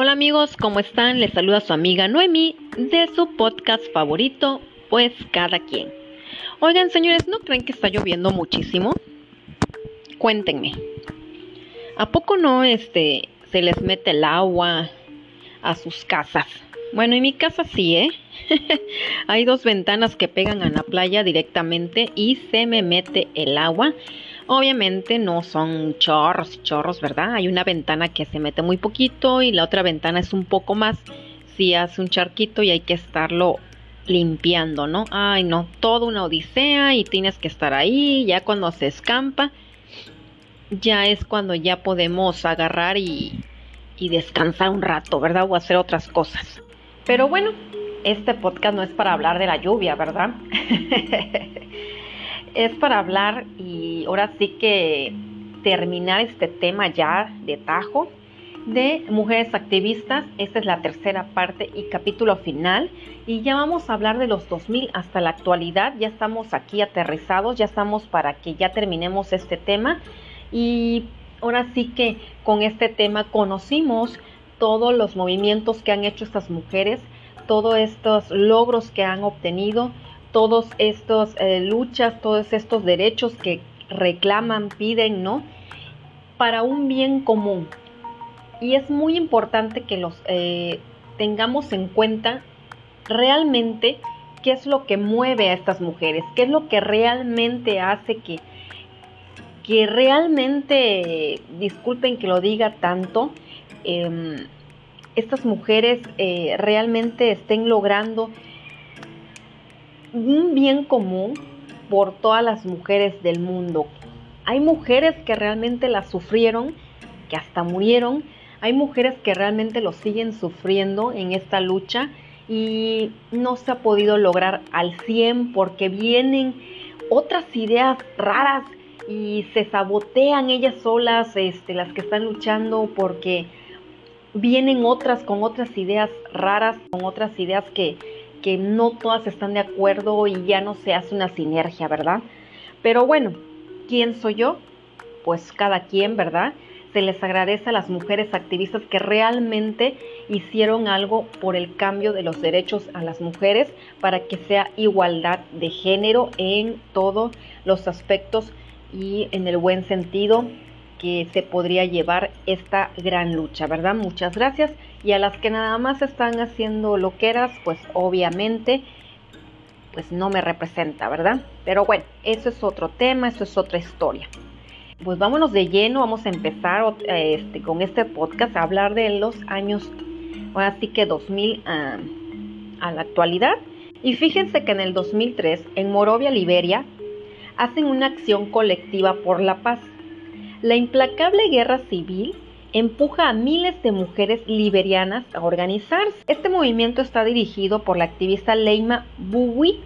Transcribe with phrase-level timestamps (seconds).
[0.00, 1.18] Hola amigos, ¿cómo están?
[1.18, 5.92] Les saluda su amiga Noemi de su podcast favorito, pues cada quien.
[6.60, 8.92] Oigan señores, ¿no creen que está lloviendo muchísimo?
[10.18, 10.70] Cuéntenme.
[11.96, 14.88] ¿A poco no este se les mete el agua
[15.62, 16.46] a sus casas?
[16.92, 18.10] Bueno, en mi casa sí, ¿eh?
[19.26, 23.92] Hay dos ventanas que pegan a la playa directamente y se me mete el agua.
[24.50, 27.34] Obviamente no son chorros y chorros, ¿verdad?
[27.34, 30.74] Hay una ventana que se mete muy poquito y la otra ventana es un poco
[30.74, 30.98] más.
[31.54, 33.56] Si hace un charquito y hay que estarlo
[34.06, 35.04] limpiando, ¿no?
[35.10, 38.24] Ay, no, toda una odisea y tienes que estar ahí.
[38.24, 39.52] Ya cuando se escampa,
[40.70, 43.40] ya es cuando ya podemos agarrar y,
[43.98, 45.46] y descansar un rato, ¿verdad?
[45.46, 46.62] O hacer otras cosas.
[47.04, 47.50] Pero bueno,
[48.02, 50.30] este podcast no es para hablar de la lluvia, ¿verdad?
[52.54, 55.14] es para hablar y ahora sí que
[55.62, 58.08] terminar este tema ya de tajo
[58.66, 60.24] de mujeres activistas.
[60.36, 62.90] Esta es la tercera parte y capítulo final.
[63.26, 65.94] Y ya vamos a hablar de los 2000 hasta la actualidad.
[65.98, 70.00] Ya estamos aquí aterrizados, ya estamos para que ya terminemos este tema.
[70.52, 71.04] Y
[71.40, 74.18] ahora sí que con este tema conocimos
[74.58, 77.00] todos los movimientos que han hecho estas mujeres,
[77.46, 79.92] todos estos logros que han obtenido,
[80.32, 85.42] todos estos eh, luchas, todos estos derechos que reclaman, piden, ¿no?
[86.36, 87.68] Para un bien común.
[88.60, 90.80] Y es muy importante que los eh,
[91.16, 92.42] tengamos en cuenta
[93.08, 93.98] realmente
[94.42, 98.40] qué es lo que mueve a estas mujeres, qué es lo que realmente hace que,
[99.62, 103.32] que realmente, disculpen que lo diga tanto,
[103.84, 104.46] em,
[105.16, 108.30] estas mujeres eh, realmente estén logrando
[110.12, 111.34] un bien común
[111.88, 113.86] por todas las mujeres del mundo.
[114.44, 116.74] Hay mujeres que realmente la sufrieron,
[117.28, 118.24] que hasta murieron.
[118.60, 122.10] Hay mujeres que realmente lo siguen sufriendo en esta lucha
[122.48, 126.54] y no se ha podido lograr al 100 porque vienen
[127.10, 128.64] otras ideas raras
[129.08, 133.46] y se sabotean ellas solas, este, las que están luchando porque
[134.34, 137.96] vienen otras con otras ideas raras, con otras ideas que,
[138.42, 142.20] que no todas están de acuerdo y ya no se hace una sinergia, ¿verdad?
[142.82, 143.32] Pero bueno,
[143.88, 144.58] ¿quién soy yo?
[145.24, 146.52] Pues cada quien, ¿verdad?
[146.92, 149.94] Se les agradece a las mujeres activistas que realmente
[150.28, 153.68] hicieron algo por el cambio de los derechos a las mujeres
[154.00, 157.32] para que sea igualdad de género en todos
[157.64, 158.52] los aspectos
[158.92, 160.46] y en el buen sentido
[160.98, 163.94] que se podría llevar esta gran lucha, ¿verdad?
[163.94, 164.72] Muchas gracias.
[165.04, 168.82] Y a las que nada más están haciendo loqueras, pues obviamente,
[169.92, 171.40] pues no me representa, ¿verdad?
[171.64, 174.28] Pero bueno, eso es otro tema, eso es otra historia.
[175.02, 179.36] Pues vámonos de lleno, vamos a empezar este, con este podcast a hablar de los
[179.46, 179.88] años,
[180.54, 181.98] ahora sí que 2000 ah,
[182.80, 183.54] a la actualidad.
[184.02, 186.84] Y fíjense que en el 2003, en Morovia, Liberia,
[187.56, 189.80] hacen una acción colectiva por la paz
[190.62, 192.34] la implacable guerra civil
[192.72, 196.16] empuja a miles de mujeres liberianas a organizarse.
[196.26, 199.80] Este movimiento está dirigido por la activista Leima Buwi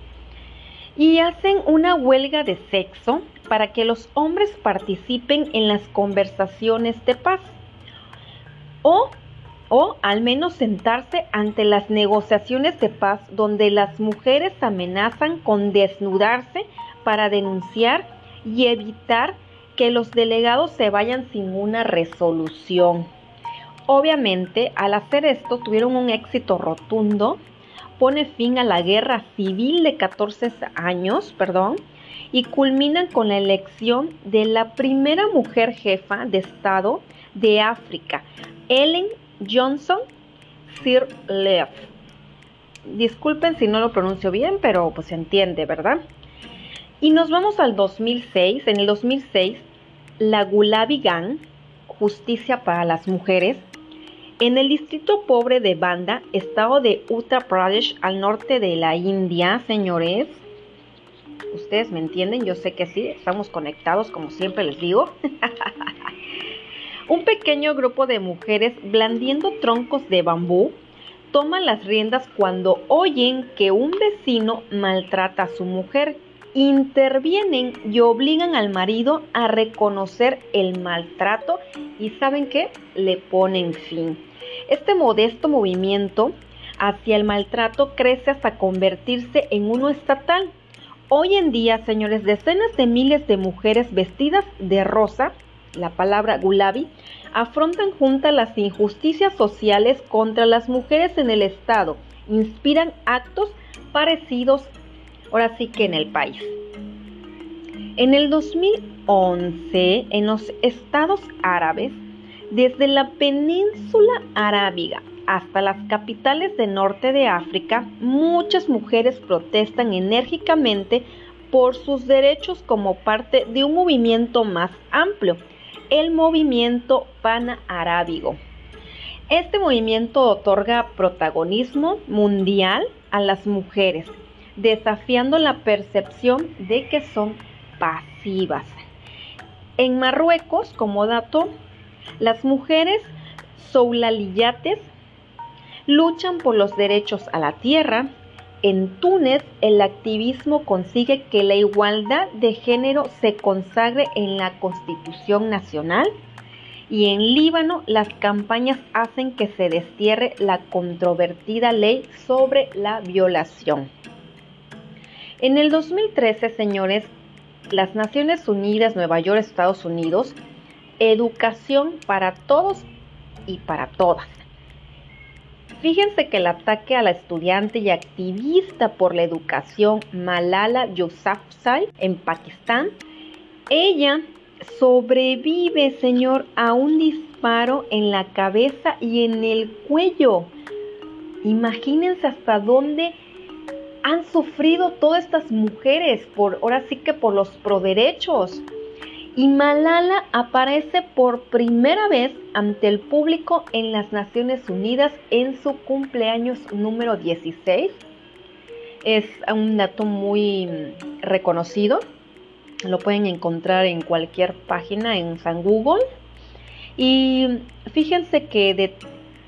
[0.96, 7.14] y hacen una huelga de sexo para que los hombres participen en las conversaciones de
[7.14, 7.40] paz
[8.82, 9.10] o,
[9.68, 16.66] o al menos sentarse ante las negociaciones de paz donde las mujeres amenazan con desnudarse
[17.04, 18.06] para denunciar
[18.44, 19.34] y evitar
[19.76, 23.06] que los delegados se vayan sin una resolución.
[23.86, 27.38] Obviamente, al hacer esto, tuvieron un éxito rotundo,
[27.98, 31.76] pone fin a la guerra civil de 14 años, perdón,
[32.32, 37.00] y culminan con la elección de la primera mujer jefa de Estado
[37.34, 38.22] de África,
[38.68, 39.06] Ellen
[39.48, 39.98] Johnson
[40.82, 41.70] Sirleaf.
[42.84, 45.98] Disculpen si no lo pronuncio bien, pero pues se entiende, ¿verdad?
[47.02, 48.62] Y nos vamos al 2006.
[48.68, 49.58] En el 2006,
[50.20, 51.38] la Gulabi Gang,
[51.88, 53.56] Justicia para las Mujeres,
[54.38, 59.60] en el distrito pobre de Banda, estado de Uttar Pradesh, al norte de la India,
[59.66, 60.28] señores.
[61.52, 65.12] Ustedes me entienden, yo sé que sí, estamos conectados, como siempre les digo.
[67.08, 70.70] Un pequeño grupo de mujeres blandiendo troncos de bambú
[71.32, 76.16] toman las riendas cuando oyen que un vecino maltrata a su mujer
[76.54, 81.58] intervienen y obligan al marido a reconocer el maltrato
[81.98, 84.18] y saben qué, le ponen fin.
[84.68, 86.32] Este modesto movimiento
[86.78, 90.50] hacia el maltrato crece hasta convertirse en uno estatal.
[91.08, 95.32] Hoy en día, señores, decenas de miles de mujeres vestidas de rosa
[95.74, 96.88] la palabra Gulabi,
[97.32, 101.96] afrontan juntas las injusticias sociales contra las mujeres en el Estado,
[102.28, 103.50] inspiran actos
[103.92, 104.62] parecidos
[105.32, 106.36] ahora sí que en el país.
[107.96, 111.92] En el 2011, en los estados árabes,
[112.50, 121.02] desde la península arábiga hasta las capitales del norte de África, muchas mujeres protestan enérgicamente
[121.50, 125.36] por sus derechos como parte de un movimiento más amplio,
[125.90, 128.36] el movimiento pana-arábigo.
[129.30, 134.06] Este movimiento otorga protagonismo mundial a las mujeres,
[134.56, 137.34] desafiando la percepción de que son
[137.78, 138.64] pasivas.
[139.76, 141.48] En Marruecos, como dato,
[142.18, 143.02] las mujeres
[143.70, 144.78] soulaliyates
[145.86, 148.08] luchan por los derechos a la tierra.
[148.62, 155.50] En Túnez, el activismo consigue que la igualdad de género se consagre en la Constitución
[155.50, 156.06] Nacional.
[156.88, 163.88] Y en Líbano, las campañas hacen que se destierre la controvertida ley sobre la violación.
[165.42, 167.04] En el 2013, señores,
[167.72, 170.36] las Naciones Unidas, Nueva York, Estados Unidos,
[171.00, 172.84] educación para todos
[173.48, 174.28] y para todas.
[175.80, 182.14] Fíjense que el ataque a la estudiante y activista por la educación Malala Yousafzai en
[182.14, 182.90] Pakistán,
[183.68, 184.20] ella
[184.78, 190.44] sobrevive, señor, a un disparo en la cabeza y en el cuello.
[191.42, 193.12] Imagínense hasta dónde
[194.02, 198.62] han sufrido todas estas mujeres por ahora sí que por los proderechos.
[199.34, 205.76] Y Malala aparece por primera vez ante el público en las Naciones Unidas en su
[205.78, 207.90] cumpleaños número 16.
[209.04, 210.68] Es un dato muy
[211.22, 212.00] reconocido.
[212.84, 216.04] Lo pueden encontrar en cualquier página en San Google.
[216.98, 217.60] Y
[217.92, 218.94] fíjense que de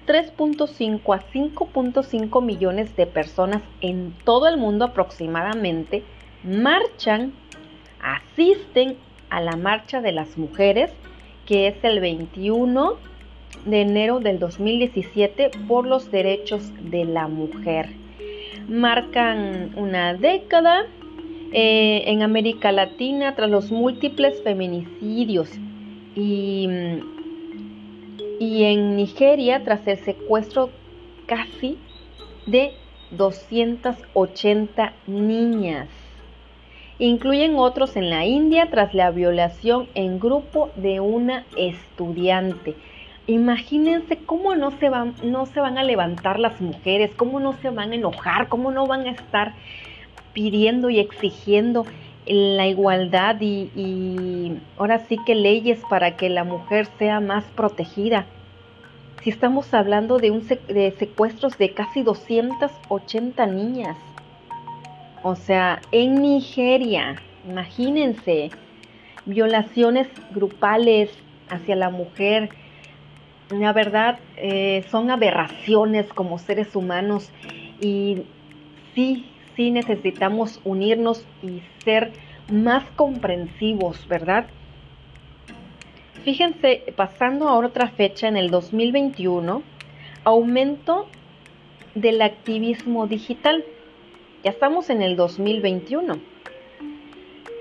[0.06, 6.03] 3.5 a 5.5 millones de personas en todo el mundo aproximadamente
[6.45, 7.33] marchan,
[8.01, 8.97] asisten
[9.31, 10.93] a la Marcha de las Mujeres,
[11.47, 12.97] que es el 21
[13.65, 17.89] de enero del 2017 por los derechos de la mujer.
[18.69, 20.87] Marcan una década
[21.53, 25.50] eh, en América Latina tras los múltiples feminicidios
[26.15, 26.69] y
[28.41, 30.71] y en Nigeria tras el secuestro
[31.27, 31.79] casi
[32.47, 32.73] de
[33.11, 35.89] 280 niñas.
[36.99, 42.77] Incluyen otros en la India tras la violación en grupo de una estudiante.
[43.27, 47.71] Imagínense cómo no se, van, no se van a levantar las mujeres, cómo no se
[47.71, 49.55] van a enojar, cómo no van a estar
[50.35, 51.87] pidiendo y exigiendo
[52.26, 58.26] la igualdad y, ahora sí que leyes para que la mujer sea más protegida.
[59.23, 63.97] Si estamos hablando de, un de secuestros de casi 280 niñas.
[65.23, 67.17] O sea, en Nigeria,
[67.49, 68.50] imagínense,
[69.25, 71.11] violaciones grupales
[71.49, 72.50] hacia la mujer.
[73.50, 77.31] La verdad, eh, son aberraciones como seres humanos
[77.81, 78.23] y
[78.94, 79.26] sí,
[79.56, 82.12] sí necesitamos unirnos y ser
[82.51, 84.47] más comprensivos, ¿verdad?
[86.25, 89.62] Fíjense, pasando a otra fecha, en el 2021,
[90.25, 91.07] aumento
[91.95, 93.64] del activismo digital.
[94.43, 96.19] Ya estamos en el 2021.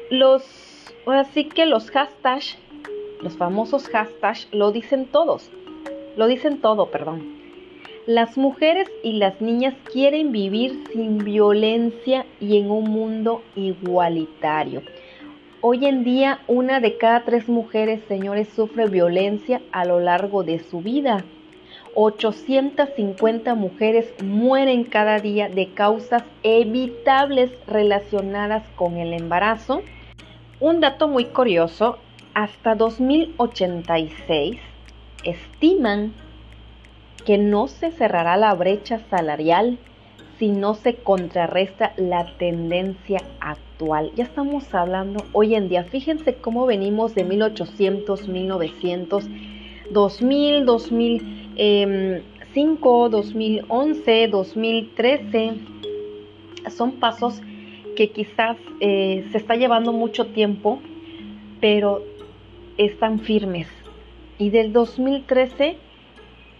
[0.09, 2.57] Los, así que los hashtags,
[3.21, 5.51] los famosos hashtags, lo dicen todos.
[6.15, 7.32] Lo dicen todo, perdón.
[8.05, 14.81] Las mujeres y las niñas quieren vivir sin violencia y en un mundo igualitario.
[15.61, 20.59] Hoy en día una de cada tres mujeres, señores, sufre violencia a lo largo de
[20.59, 21.23] su vida.
[21.95, 29.81] 850 mujeres mueren cada día de causas evitables relacionadas con el embarazo.
[30.59, 31.99] Un dato muy curioso,
[32.33, 34.59] hasta 2086
[35.23, 36.11] estiman
[37.25, 39.77] que no se cerrará la brecha salarial
[40.37, 44.11] si no se contrarresta la tendencia actual.
[44.15, 49.25] Ya estamos hablando hoy en día, fíjense cómo venimos de 1800, 1900,
[49.91, 55.53] 2000, 2005, 2011, 2013.
[56.69, 57.41] Son pasos
[57.95, 60.79] que quizás eh, se está llevando mucho tiempo,
[61.61, 62.03] pero
[62.77, 63.67] están firmes.
[64.39, 65.77] Y del 2013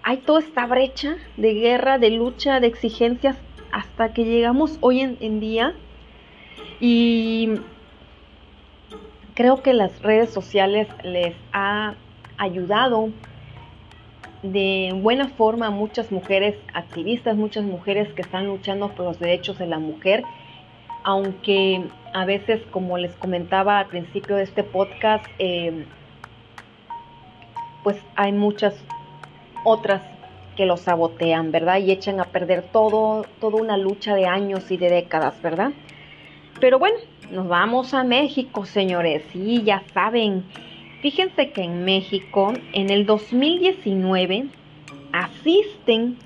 [0.03, 3.38] hay toda esta brecha de guerra, de lucha, de exigencias
[3.72, 5.74] hasta que llegamos hoy en, día.
[6.79, 7.53] Y
[9.33, 11.95] creo que las redes sociales les ha
[12.38, 13.10] ayudado
[14.43, 19.57] de buena forma a muchas mujeres activistas, muchas mujeres que están luchando por los derechos
[19.57, 20.25] de la mujer,
[21.03, 25.86] aunque a veces, como les comentaba al principio de este podcast, eh,
[27.83, 28.75] pues hay muchas
[29.63, 30.01] otras
[30.55, 31.79] que lo sabotean, ¿verdad?
[31.79, 35.72] Y echan a perder todo, toda una lucha de años y de décadas, ¿verdad?
[36.60, 36.98] Pero bueno,
[37.32, 39.24] nos vamos a México, señores.
[39.34, 40.43] Y ya saben,
[41.01, 44.46] fíjense que en México, en el 2019,
[45.12, 46.17] asisten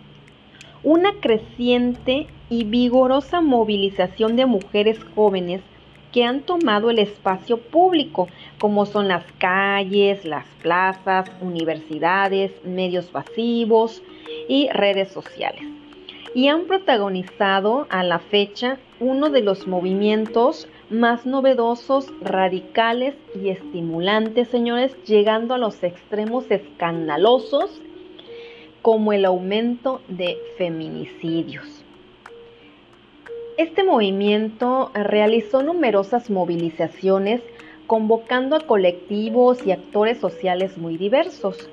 [0.84, 5.62] una creciente y vigorosa movilización de mujeres jóvenes
[6.18, 14.02] que han tomado el espacio público, como son las calles, las plazas, universidades, medios pasivos
[14.50, 15.62] y redes sociales.
[16.34, 24.48] Y han protagonizado a la fecha uno de los movimientos más novedosos, radicales y estimulantes,
[24.48, 27.80] señores, llegando a los extremos escandalosos
[28.82, 31.77] como el aumento de feminicidios.
[33.58, 37.42] Este movimiento realizó numerosas movilizaciones
[37.88, 41.68] convocando a colectivos y actores sociales muy diversos.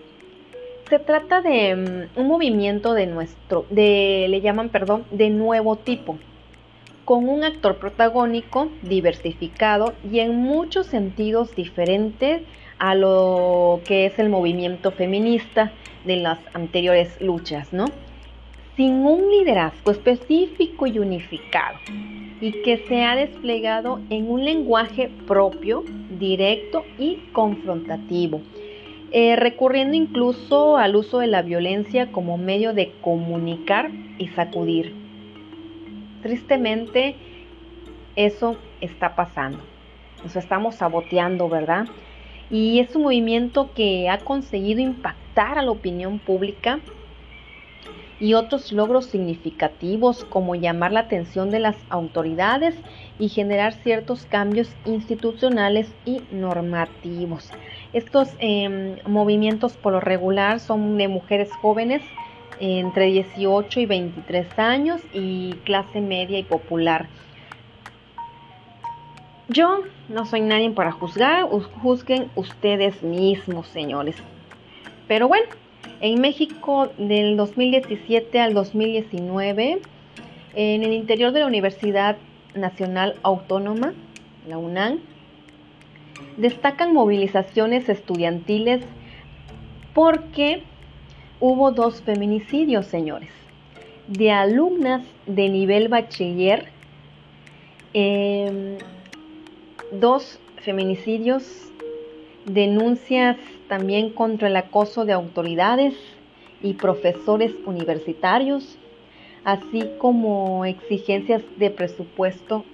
[0.88, 6.16] Se trata de mm, un movimiento de nuestro, de, le llaman, perdón, de nuevo tipo,
[7.04, 12.46] con un actor protagónico diversificado y en muchos sentidos diferente
[12.78, 15.72] a lo que es el movimiento feminista
[16.06, 17.84] de las anteriores luchas, ¿no?
[18.76, 21.78] Sin un liderazgo específico y unificado
[22.40, 25.84] y que se ha desplegado en un lenguaje propio,
[26.18, 28.42] directo y confrontativo,
[29.12, 34.92] eh, recurriendo incluso al uso de la violencia como medio de comunicar y sacudir.
[36.22, 37.14] Tristemente,
[38.16, 39.60] eso está pasando.
[40.22, 41.86] Nos estamos saboteando, ¿verdad?
[42.50, 46.80] Y es un movimiento que ha conseguido impactar a la opinión pública
[48.20, 52.74] y otros logros significativos como llamar la atención de las autoridades
[53.18, 57.50] y generar ciertos cambios institucionales y normativos.
[57.92, 62.02] Estos em, movimientos por lo regular son de mujeres jóvenes
[62.60, 67.06] entre 18 y 23 años y clase media y popular.
[69.48, 71.44] Yo no soy nadie para juzgar,
[71.82, 74.16] juzguen ustedes mismos, señores.
[75.06, 75.46] Pero bueno,
[76.00, 79.80] en México, del 2017 al 2019,
[80.54, 82.16] en el interior de la Universidad
[82.54, 83.94] Nacional Autónoma,
[84.48, 85.00] la UNAM,
[86.36, 88.82] destacan movilizaciones estudiantiles
[89.92, 90.62] porque
[91.40, 93.30] hubo dos feminicidios, señores,
[94.08, 96.66] de alumnas de nivel bachiller,
[97.92, 98.76] em,
[99.92, 101.72] dos feminicidios,
[102.44, 103.36] denuncias
[103.68, 105.94] también contra el acoso de autoridades
[106.62, 108.78] y profesores universitarios,
[109.44, 112.64] así como exigencias de presupuesto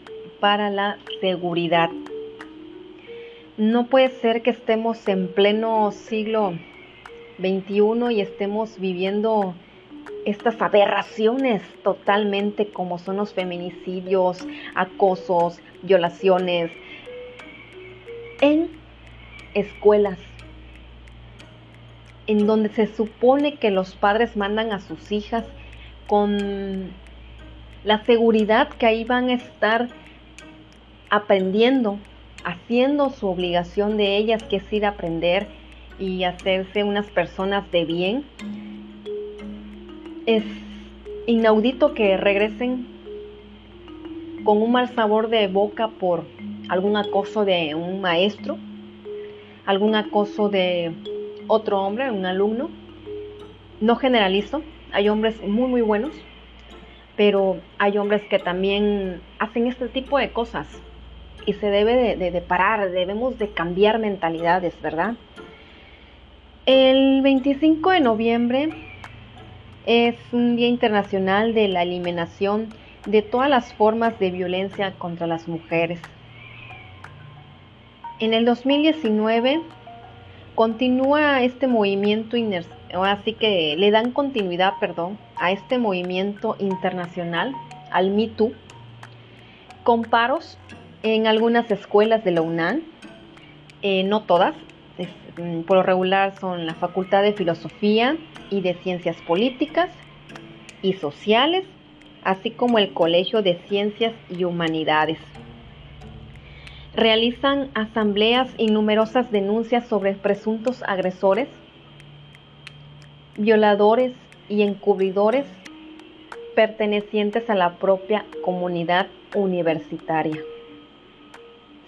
[0.41, 1.91] para la seguridad.
[3.57, 6.55] No puede ser que estemos en pleno siglo
[7.39, 9.55] XXI y estemos viviendo
[10.25, 16.71] estas aberraciones totalmente como son los feminicidios, acosos, violaciones
[19.55, 20.19] escuelas
[22.27, 25.45] en donde se supone que los padres mandan a sus hijas
[26.07, 26.91] con
[27.85, 29.89] la seguridad que ahí van a estar
[31.09, 31.99] aprendiendo,
[32.45, 35.49] haciendo su obligación de ellas, que es ir a aprender
[35.99, 38.25] y hacerse unas personas de bien.
[40.27, 40.45] Es
[41.27, 42.87] inaudito que regresen
[44.45, 46.25] con un mal sabor de boca por
[46.69, 48.57] algún acoso de un maestro,
[49.71, 50.93] algún acoso de
[51.47, 52.71] otro hombre, un alumno.
[53.81, 54.63] No generalizo,
[54.93, 56.13] hay hombres muy muy buenos,
[57.17, 60.67] pero hay hombres que también hacen este tipo de cosas
[61.47, 65.15] y se debe de, parar, debemos de cambiar mentalidades, ¿verdad?
[66.67, 68.69] El 25 de noviembre
[69.87, 72.69] es un Día Internacional de la Eliminación
[73.07, 76.01] de todas las formas de violencia contra las mujeres.
[78.21, 79.63] En el 2019
[80.55, 82.37] continúa este movimiento,
[83.03, 87.55] así que le dan continuidad, perdón, a este movimiento internacional,
[87.91, 88.31] al Me
[89.85, 90.59] con paros
[91.03, 92.83] en algunas escuelas de la UNAM,
[93.81, 94.55] eh, no todas,
[95.39, 98.19] mm, por lo regular son la Facultad de Filosofía
[98.51, 99.89] y de Ciencias Políticas
[100.83, 101.65] y Sociales,
[102.23, 105.19] así como el Colegio de Ciencias y Humanidades.
[106.95, 111.49] Realizan asambleas y numerosas denuncias sobre presuntos agresores,
[113.37, 114.13] violadores
[114.49, 115.47] y encubridores
[116.55, 120.41] pertenecientes a la propia comunidad universitaria.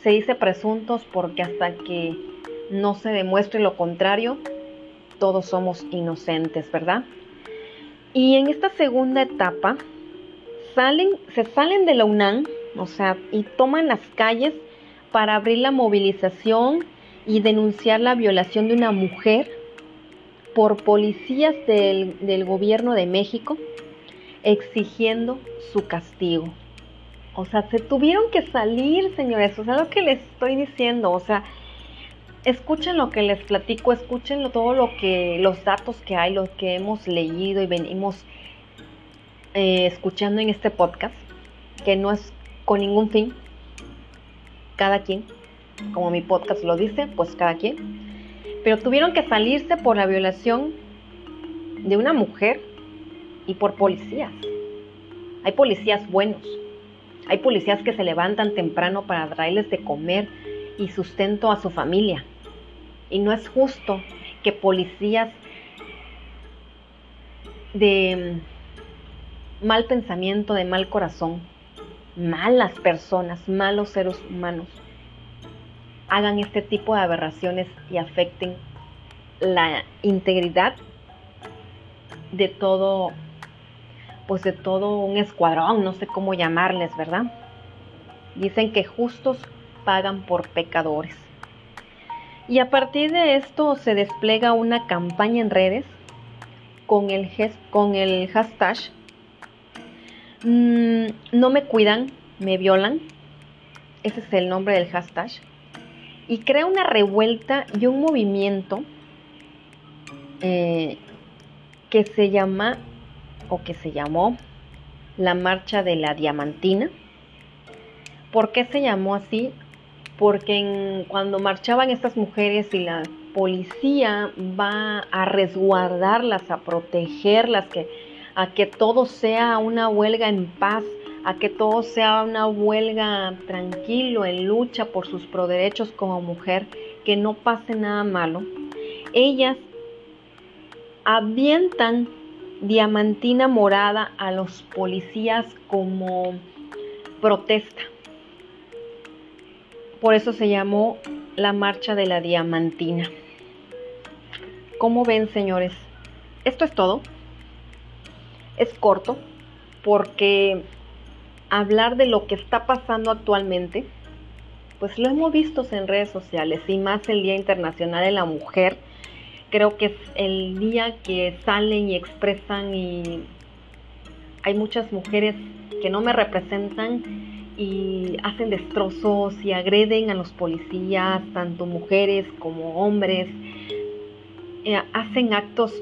[0.02, 2.16] Se dice presuntos porque hasta que
[2.70, 4.38] no se demuestre lo contrario,
[5.18, 7.04] todos somos inocentes, ¿verdad?
[8.14, 9.76] Y en esta segunda etapa
[10.74, 12.44] salen, se salen de la UNAM,
[12.76, 14.54] o sea, y toman las calles
[15.12, 16.84] para abrir la movilización
[17.26, 19.50] y denunciar la violación de una mujer
[20.54, 23.56] por policías del, gobierno de México,
[24.42, 25.38] exigiendo
[25.72, 26.52] su castigo.
[27.34, 29.58] O sea, se tuvieron que salir, señores.
[29.58, 31.12] O sea, lo que les estoy diciendo.
[31.12, 31.44] O sea,
[32.44, 36.74] escuchen lo que les platico, escuchen todo lo que, los datos que hay, lo que
[36.74, 38.24] hemos leído y venimos
[39.54, 41.14] eh, escuchando en este podcast,
[41.84, 42.32] que no es
[42.64, 43.34] con ningún fin,
[44.76, 45.24] cada quien,
[45.92, 47.76] como mi podcast lo dice, pues cada quien,
[48.64, 50.72] pero tuvieron que salirse por la violación
[51.78, 52.60] de una mujer
[53.46, 54.32] y por policías.
[55.44, 56.42] Hay policías buenos,
[57.28, 60.28] hay policías que se levantan temprano para traerles de comer
[60.78, 62.24] y sustento a su familia.
[63.10, 64.00] Y no es justo
[64.42, 65.32] que policías
[67.74, 68.38] de
[69.62, 71.40] mal pensamiento, de mal corazón,
[72.16, 74.66] malas personas, malos seres humanos,
[76.08, 78.56] hagan este tipo de aberraciones y afecten
[79.40, 80.74] la integridad
[82.32, 83.12] de todo,
[84.26, 87.32] pues de todo un escuadrón, no sé cómo llamarles, ¿verdad?
[88.34, 89.38] Dicen que justos
[89.84, 91.16] pagan por pecadores.
[92.48, 95.84] Y a partir de esto se despliega una campaña en redes
[96.86, 97.30] con el,
[97.70, 98.76] con el hashtag
[100.44, 103.00] mm, No me cuidan, me violan.
[104.02, 105.30] Ese es el nombre del hashtag.
[106.28, 108.82] Y crea una revuelta y un movimiento
[110.40, 110.98] eh,
[111.90, 112.78] que se llama
[113.48, 114.36] o que se llamó
[115.16, 116.90] la Marcha de la Diamantina.
[118.30, 119.52] ¿Por qué se llamó así?
[120.22, 123.02] porque cuando marchaban estas mujeres y la
[123.34, 127.88] policía va a resguardarlas, a protegerlas, que,
[128.34, 130.84] a que todo sea una huelga en paz,
[131.24, 136.66] a que todo sea una huelga tranquilo, en lucha por sus derechos como mujer,
[137.04, 138.42] que no pase nada malo.
[139.12, 139.56] Ellas
[141.04, 142.08] avientan
[142.60, 146.34] diamantina morada a los policías como
[147.20, 147.82] protesta.
[150.00, 150.98] Por eso se llamó
[151.36, 153.08] la Marcha de la Diamantina.
[154.78, 155.72] ¿Cómo ven, señores?
[156.44, 157.02] Esto es todo.
[158.56, 159.16] Es corto
[159.82, 160.62] porque
[161.50, 163.84] hablar de lo que está pasando actualmente,
[164.78, 168.78] pues lo hemos visto en redes sociales y más el Día Internacional de la Mujer.
[169.50, 173.24] Creo que es el día que salen y expresan y
[174.42, 175.34] hay muchas mujeres
[175.82, 177.02] que no me representan
[177.56, 183.28] y hacen destrozos y agreden a los policías, tanto mujeres como hombres.
[184.64, 185.74] Eh, hacen actos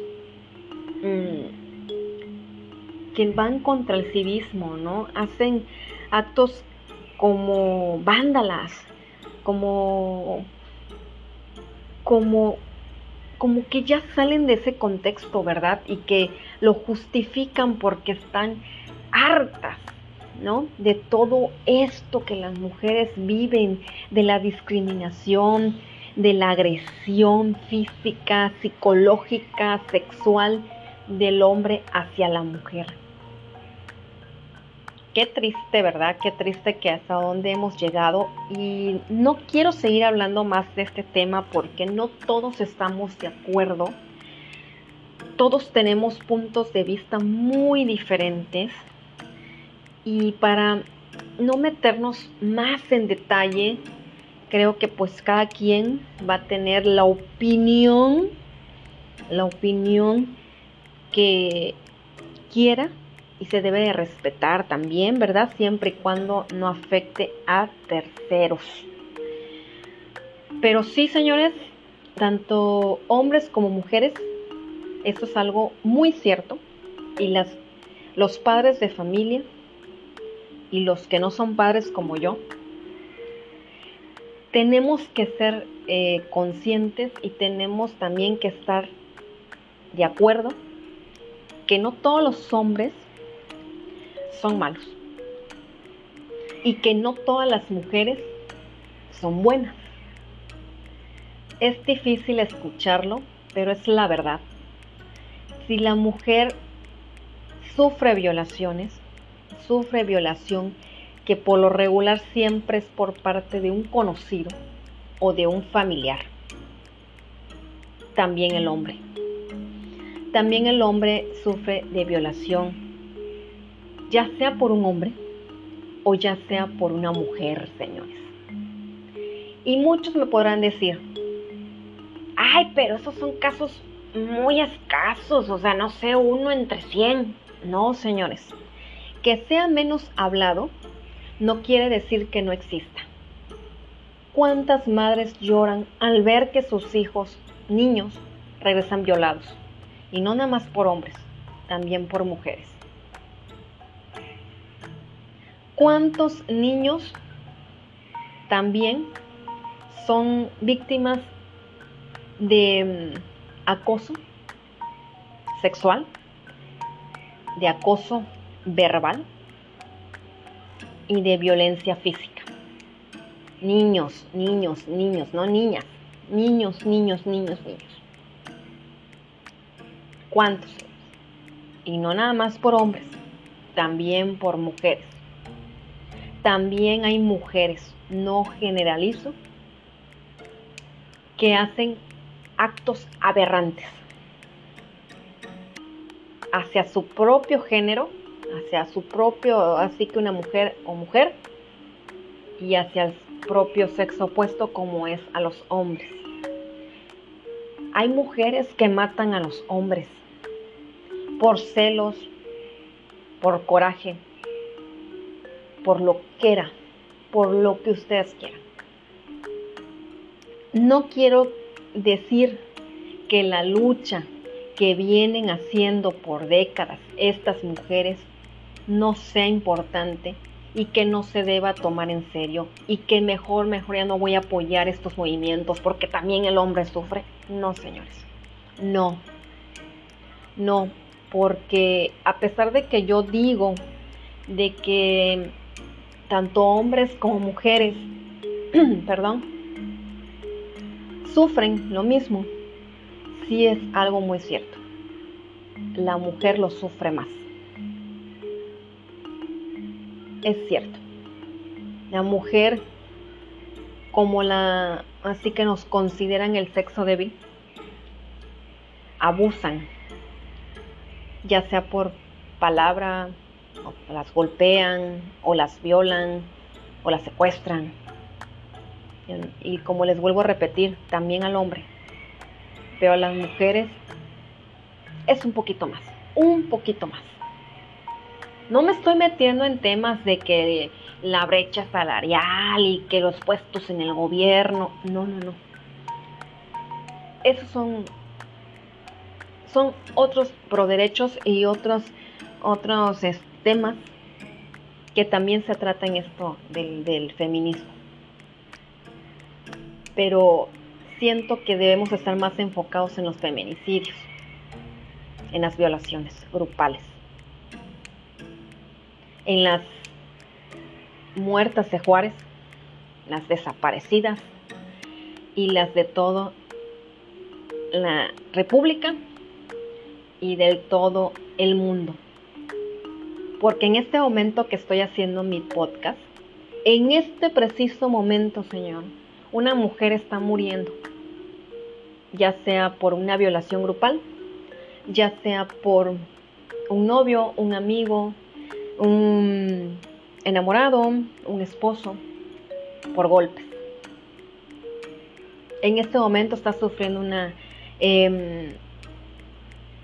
[1.02, 1.59] mm,
[3.20, 5.08] que van contra el civismo, ¿no?
[5.14, 5.66] Hacen
[6.10, 6.64] actos
[7.18, 8.72] como vándalas,
[9.42, 10.46] como
[12.02, 12.56] como
[13.36, 15.82] como que ya salen de ese contexto, ¿verdad?
[15.86, 16.30] Y que
[16.62, 18.62] lo justifican porque están
[19.12, 19.76] hartas
[20.78, 25.78] de todo esto que las mujeres viven, de la discriminación,
[26.16, 30.62] de la agresión física, psicológica, sexual
[31.08, 32.86] del hombre hacia la mujer.
[35.14, 36.18] Qué triste, ¿verdad?
[36.22, 38.28] Qué triste que hasta dónde hemos llegado.
[38.56, 43.92] Y no quiero seguir hablando más de este tema porque no todos estamos de acuerdo.
[45.36, 48.70] Todos tenemos puntos de vista muy diferentes
[50.04, 50.82] y para
[51.40, 53.78] no meternos más en detalle,
[54.48, 58.28] creo que pues cada quien va a tener la opinión,
[59.28, 60.36] la opinión
[61.10, 61.74] que
[62.52, 62.90] quiera
[63.40, 65.50] y se debe de respetar también, ¿verdad?
[65.56, 68.60] Siempre y cuando no afecte a terceros.
[70.60, 71.54] Pero sí, señores,
[72.16, 74.12] tanto hombres como mujeres,
[75.04, 76.58] esto es algo muy cierto
[77.18, 77.48] y las,
[78.14, 79.42] los padres de familia
[80.70, 82.38] y los que no son padres como yo,
[84.52, 88.88] tenemos que ser eh, conscientes y tenemos también que estar
[89.94, 90.50] de acuerdo
[91.66, 92.92] que no todos los hombres
[94.40, 94.86] son malos
[96.64, 98.18] y que no todas las mujeres
[99.20, 99.74] son buenas.
[101.58, 103.22] Es difícil escucharlo,
[103.54, 104.40] pero es la verdad.
[105.66, 106.54] Si la mujer
[107.76, 108.92] sufre violaciones,
[109.66, 110.74] sufre violación
[111.24, 114.50] que por lo regular siempre es por parte de un conocido
[115.18, 116.20] o de un familiar.
[118.16, 118.96] También el hombre.
[120.32, 122.89] También el hombre sufre de violación,
[124.10, 125.12] ya sea por un hombre
[126.04, 128.16] o ya sea por una mujer, señores.
[129.64, 131.00] Y muchos me podrán decir,
[132.36, 133.80] ay, pero esos son casos
[134.14, 137.34] muy escasos, o sea, no sé, uno entre cien.
[137.64, 138.48] No, señores,
[139.22, 140.70] que sea menos hablado
[141.38, 143.02] no quiere decir que no exista.
[144.32, 148.18] ¿Cuántas madres lloran al ver que sus hijos, niños,
[148.60, 149.44] regresan violados?
[150.10, 151.14] Y no nada más por hombres,
[151.68, 152.79] también por mujeres.
[155.80, 157.10] ¿Cuántos niños
[158.50, 159.06] también
[160.06, 161.20] son víctimas
[162.38, 163.18] de mm,
[163.64, 164.12] acoso
[165.62, 166.04] sexual,
[167.60, 168.24] de acoso
[168.66, 169.24] verbal
[171.08, 172.42] y de violencia física?
[173.62, 175.86] Niños, niños, niños, no niñas,
[176.30, 178.02] niños, niños, niños, niños.
[180.28, 180.74] ¿Cuántos?
[181.86, 183.04] Y no nada más por hombres,
[183.74, 185.19] también por mujeres.
[186.42, 189.32] También hay mujeres, no generalizo,
[191.36, 191.96] que hacen
[192.56, 193.86] actos aberrantes
[196.52, 198.10] hacia su propio género,
[198.56, 201.34] hacia su propio, así que una mujer o mujer,
[202.60, 203.12] y hacia el
[203.46, 206.10] propio sexo opuesto como es a los hombres.
[207.94, 210.08] Hay mujeres que matan a los hombres
[211.38, 212.16] por celos,
[213.40, 214.16] por coraje,
[215.84, 216.70] por lo que era,
[217.30, 218.60] por lo que ustedes quieran.
[220.72, 221.50] No quiero
[221.94, 222.60] decir
[223.28, 224.24] que la lucha
[224.76, 228.18] que vienen haciendo por décadas estas mujeres
[228.86, 230.34] no sea importante
[230.74, 234.34] y que no se deba tomar en serio y que mejor, mejor ya no voy
[234.34, 237.24] a apoyar estos movimientos porque también el hombre sufre.
[237.48, 238.24] No, señores.
[238.80, 239.18] No.
[240.56, 240.88] No,
[241.30, 243.74] porque a pesar de que yo digo
[244.46, 245.50] de que
[246.30, 247.94] tanto hombres como mujeres,
[249.06, 249.44] perdón,
[251.34, 252.46] sufren lo mismo,
[253.46, 254.78] sí es algo muy cierto.
[255.96, 257.26] La mujer lo sufre más.
[260.42, 260.98] Es cierto.
[262.10, 262.80] La mujer,
[264.12, 267.34] como la, así que nos consideran el sexo débil,
[269.18, 269.86] abusan
[271.44, 272.12] ya sea por
[272.58, 273.30] palabra,
[273.84, 276.42] o las golpean, o las violan,
[277.02, 277.92] o las secuestran.
[279.60, 281.84] Y como les vuelvo a repetir, también al hombre.
[282.98, 283.88] Pero a las mujeres
[285.26, 286.00] es un poquito más,
[286.34, 287.22] un poquito más.
[288.68, 290.90] No me estoy metiendo en temas de que
[291.22, 294.90] la brecha salarial y que los puestos en el gobierno.
[295.04, 295.54] No, no, no.
[297.42, 298.04] Esos son
[299.72, 302.02] son otros proderechos y otros,
[302.62, 303.22] otros
[303.62, 303.96] temas
[305.14, 307.90] que también se trata en esto del, del feminismo.
[310.14, 310.68] Pero
[311.18, 314.16] siento que debemos estar más enfocados en los feminicidios,
[315.52, 317.02] en las violaciones grupales,
[319.44, 319.82] en las
[321.34, 322.32] muertas de Juárez,
[323.28, 324.38] las desaparecidas
[325.54, 326.52] y las de todo
[327.92, 329.14] la República
[330.40, 332.14] y del todo el mundo.
[333.60, 336.18] Porque en este momento que estoy haciendo mi podcast,
[336.86, 339.04] en este preciso momento, Señor,
[339.52, 340.90] una mujer está muriendo,
[342.32, 344.18] ya sea por una violación grupal,
[345.12, 346.14] ya sea por
[346.88, 348.32] un novio, un amigo,
[348.98, 349.98] un
[350.44, 352.16] enamorado, un esposo,
[353.14, 353.66] por golpes.
[355.82, 357.52] En este momento está sufriendo una
[357.98, 358.72] em,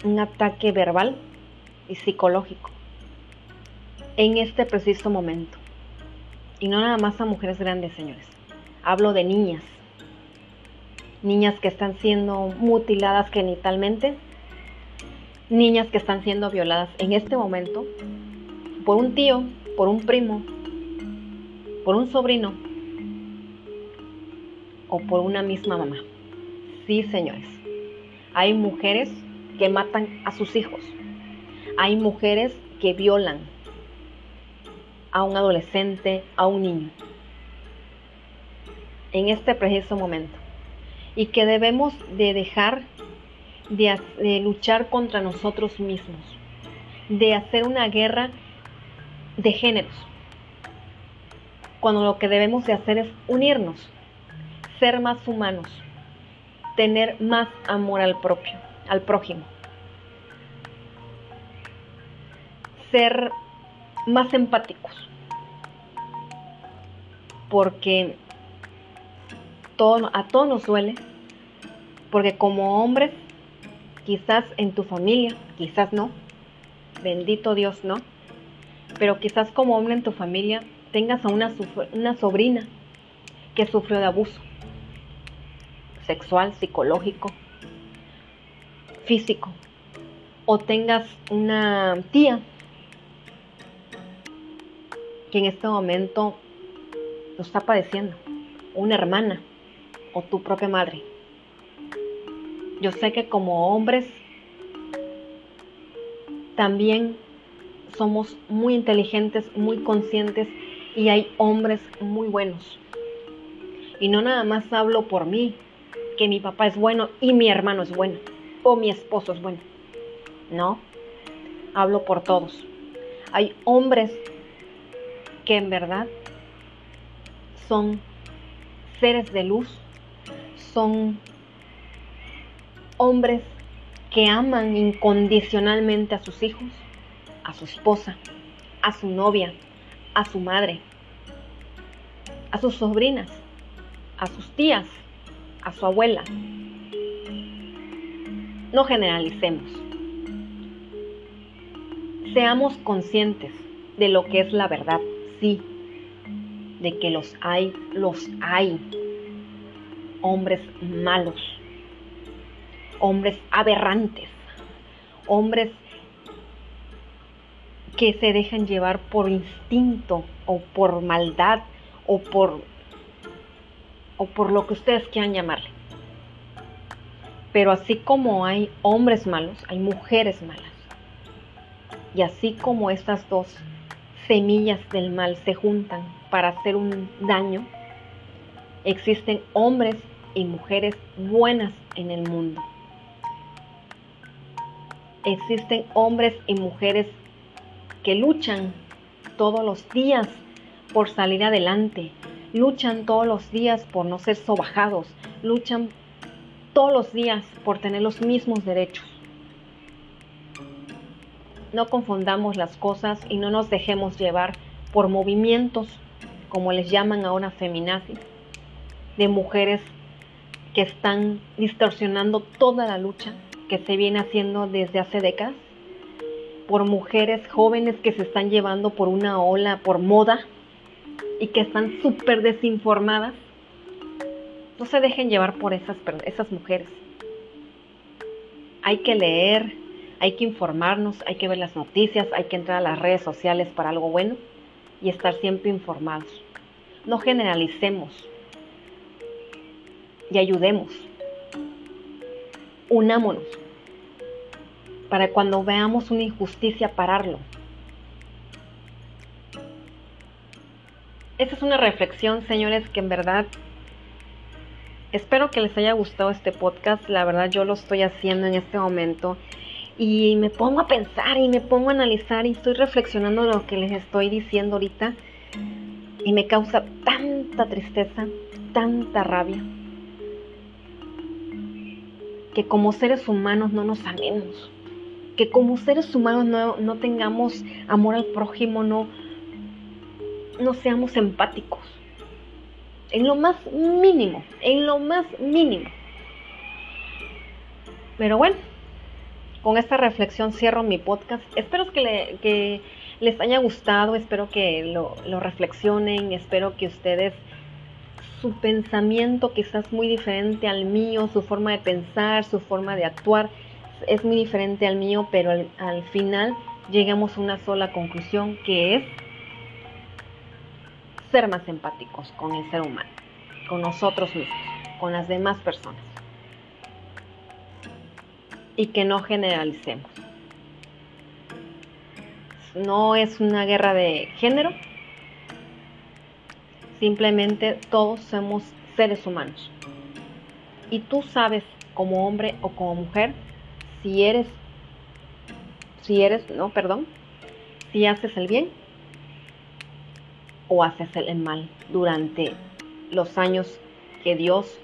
[0.05, 1.16] un ataque verbal
[1.88, 2.76] y psicológico
[4.16, 5.59] en este preciso momento.
[6.59, 8.26] Y no nada más a mujeres grandes, señores.
[8.83, 9.62] Hablo de niñas.
[11.22, 14.14] Niñas que están siendo mutiladas genitalmente.
[15.50, 17.85] Niñas que están siendo violadas en este momento
[18.85, 19.42] por un tío,
[19.76, 20.42] por un primo,
[21.85, 22.55] por un sobrino
[24.88, 25.96] o por una misma mamá.
[26.87, 27.48] Sí, señores.
[28.33, 29.11] Hay mujeres
[29.59, 30.81] que matan a sus hijos.
[31.76, 33.56] Hay mujeres que violan
[35.16, 36.90] a un adolescente, a un niño.
[39.12, 40.37] en este preciso momento.
[41.14, 42.83] Y que debemos de dejar
[43.70, 46.20] de, luchar contra nosotros mismos,
[47.09, 48.29] de hacer una guerra
[49.38, 49.94] de géneros,
[51.81, 53.88] cuando lo que debemos de hacer es unirnos,
[54.79, 55.68] ser más humanos,
[56.76, 58.52] tener más amor al propio,
[58.87, 59.44] al prójimo,
[62.90, 63.33] ser
[64.07, 64.92] más empáticos,
[67.49, 68.16] porque
[69.77, 70.95] todo, a todos nos duele,
[72.11, 73.12] porque como hombres,
[74.05, 76.11] quizás en tu familia, quizás no,
[77.03, 77.97] bendito Dios no,
[78.99, 81.53] pero quizás como hombre en tu familia tengas a una,
[81.92, 82.66] una sobrina
[83.55, 84.40] que sufrió de abuso
[86.07, 87.33] sexual, psicológico,
[89.05, 89.51] físico,
[90.45, 92.40] o tengas una tía
[95.37, 96.35] que en este momento
[97.37, 98.16] lo está padeciendo,
[98.75, 99.42] una hermana
[100.14, 101.03] o tu propia madre.
[102.81, 104.07] Yo sé que como hombres
[106.55, 107.18] también
[107.99, 110.49] somos muy inteligentes, muy conscientes
[110.94, 112.79] y hay hombres muy buenos.
[114.01, 115.55] Y no nada más hablo por mí,
[116.16, 118.20] que mi papá es bueno y mi hermano es bueno,
[118.62, 119.59] o mi esposo es bueno.
[120.51, 120.79] No,
[121.75, 122.64] hablo por todos.
[123.33, 124.18] Hay hombres
[125.47, 126.07] que en verdad
[127.69, 128.01] son
[129.01, 129.69] seres de luz,
[130.75, 131.19] son
[132.99, 133.43] hombres
[134.11, 136.69] que aman incondicionalmente a sus hijos,
[137.45, 138.17] a su esposa,
[138.83, 139.55] a su novia,
[140.15, 140.81] a su madre,
[142.51, 143.31] a sus sobrinas,
[144.19, 144.87] a sus tías,
[145.63, 146.25] a su abuela.
[148.73, 149.71] No generalicemos.
[152.35, 153.53] Seamos conscientes
[153.97, 155.01] de lo que es la verdad,
[155.40, 155.61] sí,
[156.81, 158.79] de que los hay, los hay.
[160.22, 161.40] Hombres malos,
[162.99, 164.29] hombres aberrantes,
[165.27, 165.70] hombres
[167.96, 171.61] que se dejan llevar por instinto o por maldad
[172.07, 172.62] o por
[174.18, 175.68] o por lo que ustedes quieran llamarle.
[177.53, 180.64] Pero así como hay hombres malos, hay mujeres malas.
[182.14, 183.57] Y así como estas dos
[184.27, 187.67] semillas del mal se juntan para hacer un daño,
[188.85, 189.97] existen hombres
[190.35, 192.62] y mujeres buenas en el mundo.
[195.25, 197.07] Existen hombres y mujeres
[198.05, 198.73] que luchan
[199.37, 200.29] todos los días
[200.93, 202.12] por salir adelante,
[202.53, 205.09] luchan todos los días por no ser sobajados,
[205.43, 205.89] luchan
[206.73, 209.15] todos los días por tener los mismos derechos.
[211.72, 214.52] No confundamos las cosas y no nos dejemos llevar
[214.92, 215.88] por movimientos,
[216.48, 218.18] como les llaman ahora feminazis,
[219.16, 219.81] de mujeres
[220.74, 223.35] que están distorsionando toda la lucha
[223.68, 225.55] que se viene haciendo desde hace décadas,
[226.68, 230.40] por mujeres jóvenes que se están llevando por una ola, por moda,
[231.40, 233.35] y que están súper desinformadas,
[234.79, 236.88] no se dejen llevar por esas, esas mujeres.
[238.83, 239.74] Hay que leer,
[240.20, 243.68] hay que informarnos, hay que ver las noticias, hay que entrar a las redes sociales
[243.68, 244.37] para algo bueno
[245.00, 246.29] y estar siempre informados.
[247.05, 248.12] No generalicemos
[250.31, 250.92] y ayudemos.
[252.88, 253.44] Unámonos
[255.09, 257.38] para cuando veamos una injusticia pararlo
[261.38, 263.44] esta es una reflexión, señores, que en verdad
[265.12, 267.11] espero que les haya gustado este podcast.
[267.11, 269.37] La verdad yo lo estoy haciendo en este momento
[269.99, 273.77] y me pongo a pensar y me pongo a analizar y estoy reflexionando lo que
[273.77, 275.15] les estoy diciendo ahorita
[276.25, 278.27] y me causa tanta tristeza,
[278.73, 279.63] tanta rabia,
[282.55, 284.71] que como seres humanos no nos amemos,
[285.37, 289.07] que como seres humanos no, no tengamos amor al prójimo, no
[290.61, 291.81] no seamos empáticos.
[293.11, 295.89] En lo más mínimo, en lo más mínimo.
[298.19, 298.57] Pero bueno,
[299.66, 301.42] con esta reflexión cierro mi podcast.
[301.57, 302.81] Espero que,
[303.18, 307.35] les haya gustado, espero que lo, reflexionen, espero que ustedes
[308.40, 313.50] su pensamiento quizás muy diferente al mío, su forma de pensar, su forma de actuar
[314.07, 316.55] es muy diferente al mío, pero al, al final
[316.92, 319.05] llegamos a una sola conclusión que es
[321.33, 323.11] ser más empáticos con el ser humano,
[323.68, 324.57] con nosotros mismos,
[325.00, 326.15] con las demás personas.
[328.77, 330.11] Y que no generalicemos.
[332.75, 334.71] No es una guerra de género,
[337.01, 338.62] simplemente todos somos
[338.97, 339.71] seres humanos.
[340.91, 343.33] Y tú sabes como hombre o como mujer
[344.03, 344.47] si eres,
[346.03, 347.07] si eres, no, perdón,
[347.93, 348.69] si haces el bien
[350.69, 352.53] o haces el mal durante
[353.11, 353.81] los años
[354.23, 354.79] que Dios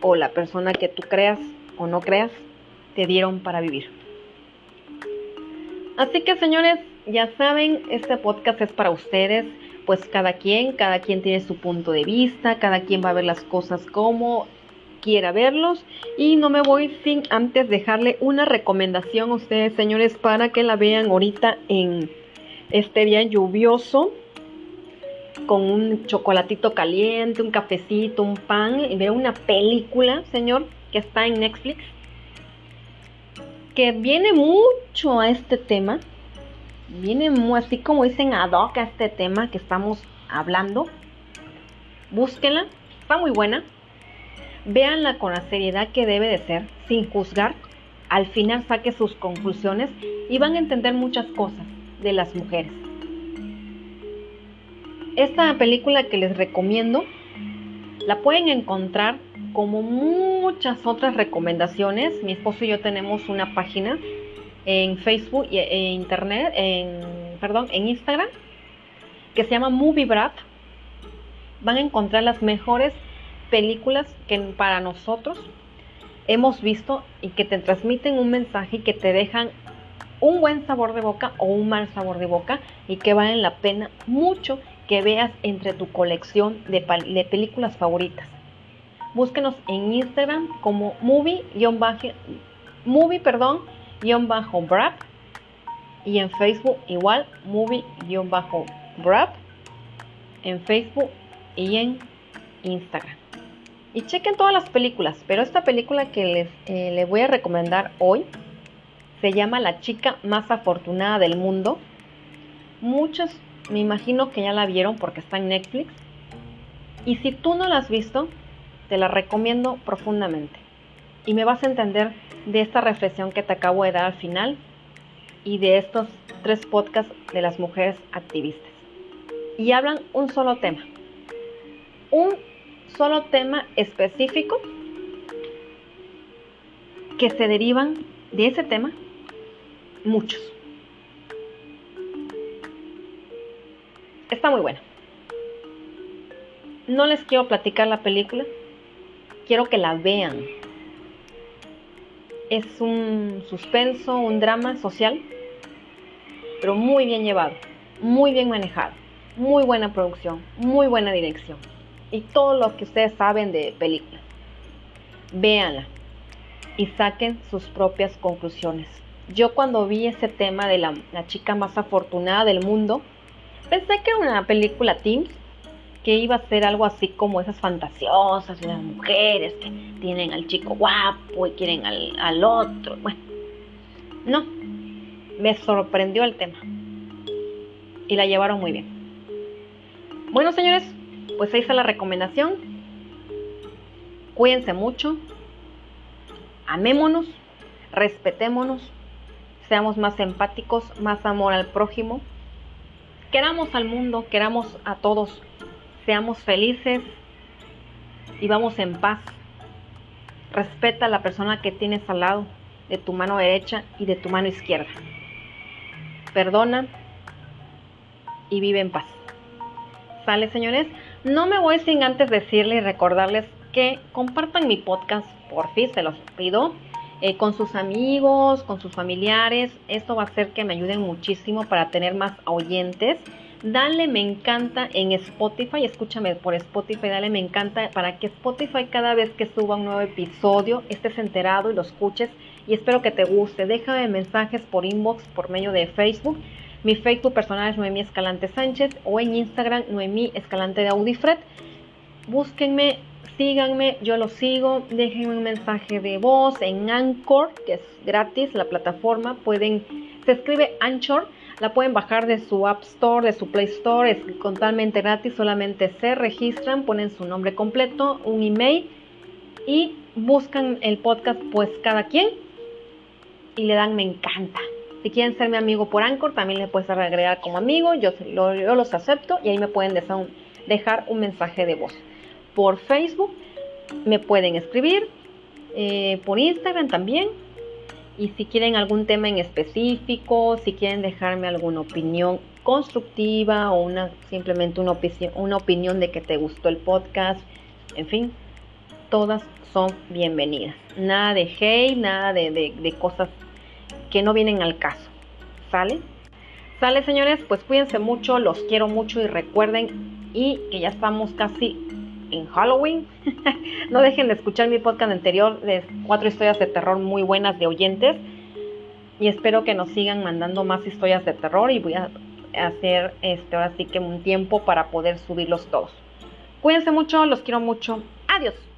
[0.00, 1.38] o la persona que tú creas
[1.78, 2.30] o no creas
[2.94, 3.88] te dieron para vivir.
[5.96, 9.44] Así que señores, ya saben, este podcast es para ustedes,
[9.86, 13.24] pues cada quien, cada quien tiene su punto de vista, cada quien va a ver
[13.24, 14.46] las cosas como
[15.00, 15.84] quiera verlos
[16.16, 20.76] y no me voy sin antes dejarle una recomendación a ustedes señores para que la
[20.76, 22.08] vean ahorita en
[22.70, 24.12] este día lluvioso
[25.46, 31.26] con un chocolatito caliente, un cafecito, un pan y ver una película, señor, que está
[31.26, 31.82] en Netflix,
[33.74, 35.98] que viene mucho a este tema,
[36.88, 40.86] viene muy, así como dicen ad hoc a este tema que estamos hablando.
[42.10, 42.66] Búsquenla,
[43.00, 43.64] está muy buena.
[44.64, 47.54] Véanla con la seriedad que debe de ser, sin juzgar.
[48.08, 49.90] Al final saque sus conclusiones
[50.28, 51.66] y van a entender muchas cosas
[52.02, 52.72] de las mujeres.
[55.16, 57.04] Esta película que les recomiendo
[58.06, 59.18] la pueden encontrar
[59.52, 62.22] como muchas otras recomendaciones.
[62.22, 63.98] Mi esposo y yo tenemos una página
[64.64, 67.00] en Facebook e, e internet, en,
[67.40, 68.28] perdón, en Instagram,
[69.34, 70.32] que se llama Movie Brad.
[71.60, 72.92] Van a encontrar las mejores
[73.50, 75.38] películas que para nosotros
[76.26, 79.50] hemos visto y que te transmiten un mensaje y que te dejan
[80.20, 83.56] un buen sabor de boca o un mal sabor de boca y que valen la
[83.56, 86.80] pena mucho que veas entre tu colección de,
[87.30, 88.26] películas favoritas.
[89.14, 91.44] Búsquenos en Instagram como movie,
[92.84, 93.60] movie perdón,
[94.26, 95.00] bajo brap
[96.04, 99.34] y en Facebook igual movie-brap
[100.42, 101.10] en Facebook
[101.56, 101.98] y en
[102.62, 103.16] Instagram.
[103.94, 107.92] Y chequen todas las películas, pero esta película que les, eh, les voy a recomendar
[107.98, 108.24] hoy
[109.20, 111.78] se llama La chica más afortunada del mundo.
[112.80, 113.30] Muchos
[113.70, 115.92] me imagino que ya la vieron porque está en Netflix.
[117.04, 118.28] Y si tú no la has visto,
[118.92, 120.54] te la recomiendo profundamente.
[121.24, 122.12] Y me vas a entender
[122.44, 124.58] de esta reflexión que te acabo de dar al final
[125.44, 126.08] y de estos
[126.42, 128.70] tres podcasts de las mujeres activistas.
[129.56, 130.84] Y hablan un solo tema.
[132.10, 132.34] Un
[132.98, 134.60] solo tema específico
[137.18, 137.94] que se derivan
[138.30, 138.92] de ese tema
[140.04, 140.42] muchos.
[144.30, 144.82] Está muy buena.
[146.88, 148.44] No les quiero platicar la película,
[149.52, 150.46] quiero que la vean.
[152.48, 155.20] Es un suspenso, un drama social,
[156.62, 157.52] pero muy bien llevado,
[158.00, 158.94] muy bien manejado,
[159.36, 161.58] muy buena producción, muy buena dirección
[162.10, 164.22] y todo lo que ustedes saben de películas.
[165.34, 165.86] Véanla
[166.78, 168.88] y saquen sus propias conclusiones.
[169.34, 173.02] Yo cuando vi ese tema de la, la chica más afortunada del mundo,
[173.72, 175.30] Pensé que era una película Teams
[176.02, 180.46] que iba a ser algo así como esas fantasiosas de las mujeres que tienen al
[180.46, 182.96] chico guapo y quieren al, otro.
[182.96, 183.18] Bueno,
[184.26, 184.44] no,
[185.38, 186.58] me sorprendió el tema
[188.08, 188.86] y la llevaron muy bien.
[190.32, 190.82] Bueno, señores,
[191.38, 192.54] pues ahí está la recomendación.
[194.34, 195.18] Cuídense mucho,
[196.66, 197.26] amémonos,
[197.92, 198.90] respetémonos,
[199.68, 202.22] seamos más empáticos, más amor al prójimo
[203.32, 205.42] queramos al mundo, queramos a todos,
[206.04, 207.00] seamos felices
[208.40, 209.20] y vamos en paz.
[210.52, 212.44] Respeta a la persona que tienes al lado,
[212.88, 214.90] de tu mano derecha y de tu mano izquierda.
[216.34, 216.86] Perdona
[218.50, 219.06] y vive en paz.
[220.26, 220.86] ¿Sale, señores?
[221.24, 226.02] No me voy sin antes decirles y recordarles que compartan mi podcast, por fin se
[226.02, 226.74] los pido
[227.22, 229.72] eh, con sus amigos, con sus familiares.
[229.88, 233.18] Esto va a hacer que me ayuden muchísimo para tener más oyentes.
[233.62, 239.14] Dale me encanta en Spotify, escúchame por Spotify, dale me encanta para que Spotify cada
[239.14, 242.28] vez que suba un nuevo episodio estés enterado y lo escuches
[242.66, 243.66] y espero que te guste.
[243.66, 246.38] Déjame mensajes por inbox, por medio de Facebook.
[246.82, 251.38] Mi Facebook personal es Noemí Escalante Sánchez o en Instagram Noemí Escalante de Audifred.
[252.26, 252.98] Búsquenme
[253.36, 258.66] síganme, yo los sigo, déjenme un mensaje de voz en Anchor, que es gratis la
[258.66, 259.84] plataforma, pueden,
[260.24, 261.28] se escribe Anchor,
[261.62, 265.92] la pueden bajar de su App Store, de su Play Store, es totalmente gratis, solamente
[266.00, 268.90] se registran, ponen su nombre completo, un email
[269.64, 272.30] y buscan el podcast pues cada quien
[273.54, 274.58] y le dan me encanta.
[275.04, 278.74] Si quieren ser mi amigo por Anchor, también le puedes agregar como amigo, yo, yo
[278.74, 279.94] los acepto y ahí me pueden
[280.66, 281.94] dejar un mensaje de voz.
[282.56, 283.30] por Facebook,
[284.04, 285.08] me pueden escribir,
[285.76, 287.28] eh, por Instagram también.
[288.18, 294.10] Y si quieren algún tema en específico, si quieren dejarme alguna opinión constructiva o una
[294.30, 294.92] simplemente una,
[295.56, 297.40] opinión, de que te gustó el podcast,
[297.96, 298.32] en fin,
[299.10, 299.42] todas
[299.72, 300.76] son bienvenidas.
[300.96, 303.28] Nada de hate, nada de, de cosas
[304.10, 305.10] que no vienen al caso.
[305.70, 306.00] ¿Sale?
[306.80, 307.40] ¿Sale, señores?
[307.48, 311.78] Pues cuídense mucho, los quiero mucho y recuerden y que ya estamos casi
[312.32, 313.06] en Halloween.
[313.90, 317.66] no dejen de escuchar mi podcast anterior de cuatro historias de terror muy buenas de
[317.66, 318.16] oyentes.
[319.20, 322.10] Y espero que nos sigan mandando más historias de terror y voy a
[322.54, 325.92] hacer este ahora sí que un tiempo para poder subirlos todos.
[326.60, 328.02] Cuídense mucho, los quiero mucho.
[328.28, 328.71] Adiós.